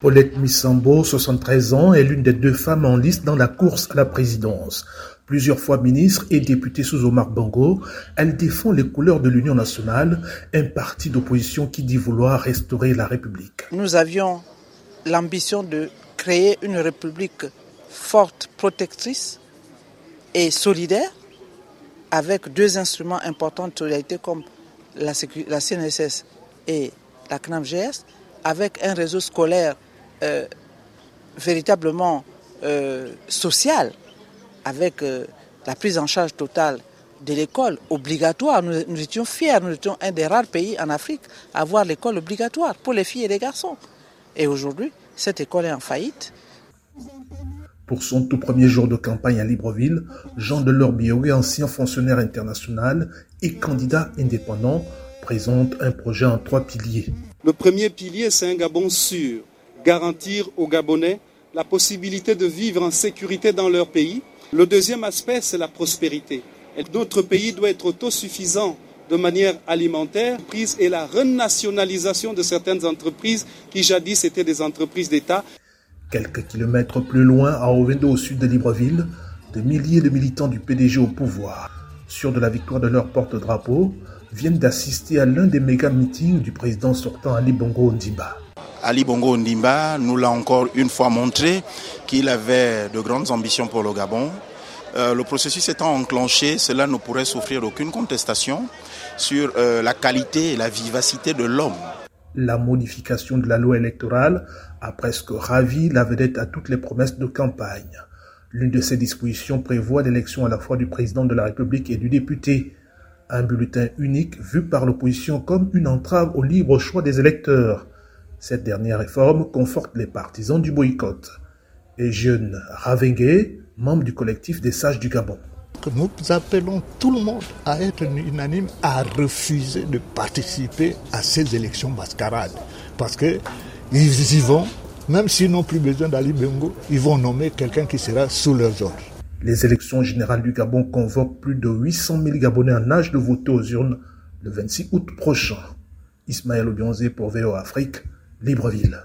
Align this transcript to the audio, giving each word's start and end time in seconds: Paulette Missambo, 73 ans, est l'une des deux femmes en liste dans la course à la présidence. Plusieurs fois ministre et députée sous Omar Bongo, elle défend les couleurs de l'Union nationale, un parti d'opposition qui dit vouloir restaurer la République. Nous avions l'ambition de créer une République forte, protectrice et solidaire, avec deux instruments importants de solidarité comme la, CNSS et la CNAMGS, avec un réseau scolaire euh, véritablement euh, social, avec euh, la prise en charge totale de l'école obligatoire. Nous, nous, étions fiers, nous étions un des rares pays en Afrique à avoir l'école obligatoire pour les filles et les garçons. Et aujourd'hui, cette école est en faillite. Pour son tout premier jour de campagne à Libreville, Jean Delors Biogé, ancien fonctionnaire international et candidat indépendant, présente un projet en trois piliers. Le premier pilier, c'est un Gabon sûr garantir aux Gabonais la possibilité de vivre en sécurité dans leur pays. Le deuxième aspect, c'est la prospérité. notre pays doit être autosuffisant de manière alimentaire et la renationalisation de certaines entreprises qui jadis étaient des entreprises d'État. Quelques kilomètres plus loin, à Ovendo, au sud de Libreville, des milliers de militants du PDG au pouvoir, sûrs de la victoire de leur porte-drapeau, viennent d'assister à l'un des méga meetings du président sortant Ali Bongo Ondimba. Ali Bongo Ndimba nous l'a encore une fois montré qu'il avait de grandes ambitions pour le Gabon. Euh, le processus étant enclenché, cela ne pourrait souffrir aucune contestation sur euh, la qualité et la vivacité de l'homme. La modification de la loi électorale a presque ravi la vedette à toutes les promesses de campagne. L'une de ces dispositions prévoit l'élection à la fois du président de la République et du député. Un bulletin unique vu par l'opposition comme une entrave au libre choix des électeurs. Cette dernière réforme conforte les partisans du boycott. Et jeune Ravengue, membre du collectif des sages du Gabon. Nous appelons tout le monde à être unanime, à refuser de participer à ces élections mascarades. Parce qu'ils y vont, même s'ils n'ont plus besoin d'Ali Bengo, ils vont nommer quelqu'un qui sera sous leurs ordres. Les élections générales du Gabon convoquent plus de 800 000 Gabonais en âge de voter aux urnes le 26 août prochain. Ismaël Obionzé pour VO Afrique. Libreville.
Paulette 0.00 0.36
Missambo, 0.38 1.02
73 1.02 1.74
ans, 1.74 1.92
est 1.92 2.04
l'une 2.04 2.22
des 2.22 2.32
deux 2.32 2.52
femmes 2.52 2.84
en 2.84 2.96
liste 2.96 3.24
dans 3.24 3.34
la 3.34 3.48
course 3.48 3.88
à 3.90 3.94
la 3.96 4.04
présidence. 4.04 4.86
Plusieurs 5.26 5.58
fois 5.58 5.76
ministre 5.78 6.24
et 6.30 6.38
députée 6.38 6.84
sous 6.84 7.04
Omar 7.04 7.30
Bongo, 7.30 7.82
elle 8.14 8.36
défend 8.36 8.70
les 8.70 8.88
couleurs 8.88 9.18
de 9.18 9.28
l'Union 9.28 9.56
nationale, 9.56 10.22
un 10.54 10.62
parti 10.62 11.10
d'opposition 11.10 11.66
qui 11.66 11.82
dit 11.82 11.96
vouloir 11.96 12.40
restaurer 12.40 12.94
la 12.94 13.08
République. 13.08 13.62
Nous 13.72 13.96
avions 13.96 14.40
l'ambition 15.04 15.64
de 15.64 15.88
créer 16.16 16.58
une 16.62 16.76
République 16.76 17.46
forte, 17.88 18.50
protectrice 18.56 19.40
et 20.32 20.52
solidaire, 20.52 21.10
avec 22.12 22.52
deux 22.52 22.78
instruments 22.78 23.20
importants 23.24 23.66
de 23.66 23.76
solidarité 23.76 24.18
comme 24.22 24.44
la, 24.94 25.12
CNSS 25.12 26.24
et 26.68 26.92
la 27.28 27.40
CNAMGS, 27.40 28.04
avec 28.44 28.78
un 28.84 28.94
réseau 28.94 29.18
scolaire 29.18 29.74
euh, 30.22 30.46
véritablement 31.38 32.24
euh, 32.64 33.12
social, 33.28 33.92
avec 34.64 35.02
euh, 35.02 35.24
la 35.66 35.76
prise 35.76 35.98
en 35.98 36.06
charge 36.06 36.34
totale 36.34 36.80
de 37.24 37.34
l'école 37.34 37.78
obligatoire. 37.90 38.62
Nous, 38.62 38.72
nous, 38.88 39.00
étions 39.00 39.24
fiers, 39.24 39.60
nous 39.62 39.72
étions 39.72 39.96
un 40.00 40.10
des 40.10 40.26
rares 40.26 40.46
pays 40.46 40.76
en 40.80 40.90
Afrique 40.90 41.20
à 41.54 41.60
avoir 41.60 41.84
l'école 41.84 42.18
obligatoire 42.18 42.74
pour 42.74 42.92
les 42.92 43.04
filles 43.04 43.24
et 43.24 43.28
les 43.28 43.38
garçons. 43.38 43.76
Et 44.34 44.46
aujourd'hui, 44.46 44.92
cette 45.14 45.40
école 45.40 45.66
est 45.66 45.72
en 45.72 45.80
faillite. 45.80 46.32
Pour 47.86 48.02
son 48.02 48.26
tout 48.26 48.38
premier 48.38 48.68
jour 48.68 48.86
de 48.86 48.96
campagne 48.96 49.40
à 49.40 49.44
Libreville, 49.44 50.02
Jean 50.36 50.60
Delors 50.60 50.92
Biogé, 50.92 51.32
ancien 51.32 51.66
fonctionnaire 51.66 52.18
international 52.18 53.10
et 53.40 53.54
candidat 53.54 54.10
indépendant, 54.18 54.84
présente 55.22 55.74
un 55.80 55.92
projet 55.92 56.26
en 56.26 56.38
trois 56.38 56.66
piliers. 56.66 57.06
Le 57.44 57.52
premier 57.52 57.88
pilier, 57.88 58.30
c'est 58.30 58.50
un 58.50 58.56
Gabon 58.56 58.90
sûr 58.90 59.42
garantir 59.84 60.48
aux 60.56 60.68
Gabonais 60.68 61.20
la 61.54 61.64
possibilité 61.64 62.34
de 62.34 62.46
vivre 62.46 62.82
en 62.82 62.90
sécurité 62.90 63.52
dans 63.52 63.68
leur 63.68 63.88
pays. 63.88 64.22
Le 64.52 64.66
deuxième 64.66 65.04
aspect, 65.04 65.40
c'est 65.42 65.58
la 65.58 65.68
prospérité. 65.68 66.42
notre 66.94 67.22
pays 67.22 67.52
doit 67.52 67.70
être 67.70 67.86
autosuffisant 67.86 68.76
de 69.10 69.16
manière 69.16 69.54
alimentaire 69.66 70.38
et 70.78 70.88
la 70.88 71.06
renationalisation 71.06 72.34
de 72.34 72.42
certaines 72.42 72.84
entreprises 72.84 73.46
qui 73.70 73.82
jadis 73.82 74.24
étaient 74.24 74.44
des 74.44 74.60
entreprises 74.60 75.08
d'État. 75.08 75.44
Quelques 76.10 76.46
kilomètres 76.46 77.00
plus 77.00 77.24
loin, 77.24 77.52
à 77.52 77.68
Ovendo, 77.70 78.10
au 78.10 78.16
sud 78.16 78.38
de 78.38 78.46
Libreville, 78.46 79.06
des 79.52 79.62
milliers 79.62 80.00
de 80.00 80.10
militants 80.10 80.48
du 80.48 80.58
PDG 80.58 81.00
au 81.00 81.06
pouvoir, 81.06 81.70
sûrs 82.06 82.32
de 82.32 82.40
la 82.40 82.50
victoire 82.50 82.80
de 82.80 82.88
leur 82.88 83.08
porte-drapeau, 83.08 83.94
viennent 84.32 84.58
d'assister 84.58 85.18
à 85.18 85.26
l'un 85.26 85.46
des 85.46 85.60
méga 85.60 85.90
meetings 85.90 86.40
du 86.40 86.52
président 86.52 86.92
sortant 86.92 87.34
Ali 87.34 87.52
Bongo 87.52 87.90
Ondimba. 87.90 88.36
Ali 88.88 89.04
Bongo 89.04 89.36
Ndimba 89.36 89.98
nous 89.98 90.16
l'a 90.16 90.30
encore 90.30 90.66
une 90.74 90.88
fois 90.88 91.10
montré 91.10 91.62
qu'il 92.06 92.26
avait 92.26 92.88
de 92.88 93.00
grandes 93.00 93.30
ambitions 93.30 93.66
pour 93.66 93.82
le 93.82 93.92
Gabon. 93.92 94.30
Euh, 94.96 95.12
le 95.12 95.24
processus 95.24 95.68
étant 95.68 95.94
enclenché, 95.94 96.56
cela 96.56 96.86
ne 96.86 96.96
pourrait 96.96 97.26
souffrir 97.26 97.62
aucune 97.64 97.90
contestation 97.90 98.62
sur 99.18 99.52
euh, 99.58 99.82
la 99.82 99.92
qualité 99.92 100.54
et 100.54 100.56
la 100.56 100.70
vivacité 100.70 101.34
de 101.34 101.44
l'homme. 101.44 101.76
La 102.34 102.56
modification 102.56 103.36
de 103.36 103.46
la 103.46 103.58
loi 103.58 103.76
électorale 103.76 104.46
a 104.80 104.92
presque 104.92 105.32
ravi 105.32 105.90
la 105.90 106.04
vedette 106.04 106.38
à 106.38 106.46
toutes 106.46 106.70
les 106.70 106.78
promesses 106.78 107.18
de 107.18 107.26
campagne. 107.26 107.98
L'une 108.52 108.70
de 108.70 108.80
ces 108.80 108.96
dispositions 108.96 109.60
prévoit 109.60 110.02
l'élection 110.02 110.46
à 110.46 110.48
la 110.48 110.58
fois 110.58 110.78
du 110.78 110.86
président 110.86 111.26
de 111.26 111.34
la 111.34 111.44
République 111.44 111.90
et 111.90 111.98
du 111.98 112.08
député. 112.08 112.74
Un 113.28 113.42
bulletin 113.42 113.88
unique 113.98 114.40
vu 114.40 114.62
par 114.62 114.86
l'opposition 114.86 115.40
comme 115.40 115.68
une 115.74 115.88
entrave 115.88 116.34
au 116.36 116.42
libre 116.42 116.78
choix 116.78 117.02
des 117.02 117.20
électeurs. 117.20 117.86
Cette 118.40 118.62
dernière 118.62 119.00
réforme 119.00 119.50
conforte 119.50 119.96
les 119.96 120.06
partisans 120.06 120.62
du 120.62 120.70
boycott. 120.70 121.28
Et 121.98 122.12
jeune 122.12 122.62
Ravengue, 122.70 123.58
membre 123.76 124.04
du 124.04 124.14
collectif 124.14 124.60
des 124.60 124.70
sages 124.70 125.00
du 125.00 125.08
Gabon. 125.08 125.38
Nous 125.96 126.10
appelons 126.30 126.82
tout 127.00 127.12
le 127.12 127.20
monde 127.20 127.42
à 127.64 127.80
être 127.80 128.02
unanime, 128.04 128.68
à 128.82 129.02
refuser 129.02 129.84
de 129.84 129.98
participer 130.14 130.94
à 131.12 131.22
ces 131.22 131.56
élections 131.56 131.90
mascarades. 131.90 132.52
Parce 132.96 133.16
qu'ils 133.16 133.40
y 133.90 134.40
vont, 134.40 134.66
même 135.08 135.28
s'ils 135.28 135.50
n'ont 135.50 135.64
plus 135.64 135.80
besoin 135.80 136.08
d'Ali 136.08 136.32
Bengo, 136.32 136.74
ils 136.90 137.00
vont 137.00 137.18
nommer 137.18 137.50
quelqu'un 137.50 137.86
qui 137.86 137.98
sera 137.98 138.28
sous 138.28 138.54
leurs 138.54 138.82
ordres. 138.82 138.96
Les 139.42 139.64
élections 139.64 140.02
générales 140.02 140.42
du 140.42 140.52
Gabon 140.52 140.84
convoquent 140.84 141.40
plus 141.40 141.54
de 141.56 141.68
800 141.68 142.22
000 142.22 142.38
Gabonais 142.38 142.74
en 142.74 142.90
âge 142.90 143.10
de 143.10 143.18
voter 143.18 143.50
aux 143.50 143.62
urnes 143.62 143.98
le 144.42 144.50
26 144.50 144.90
août 144.92 145.08
prochain. 145.16 145.58
Ismaël 146.28 146.68
Obionzé 146.68 147.10
pour 147.10 147.30
VO 147.30 147.54
Afrique. 147.54 148.02
Libreville. 148.40 149.04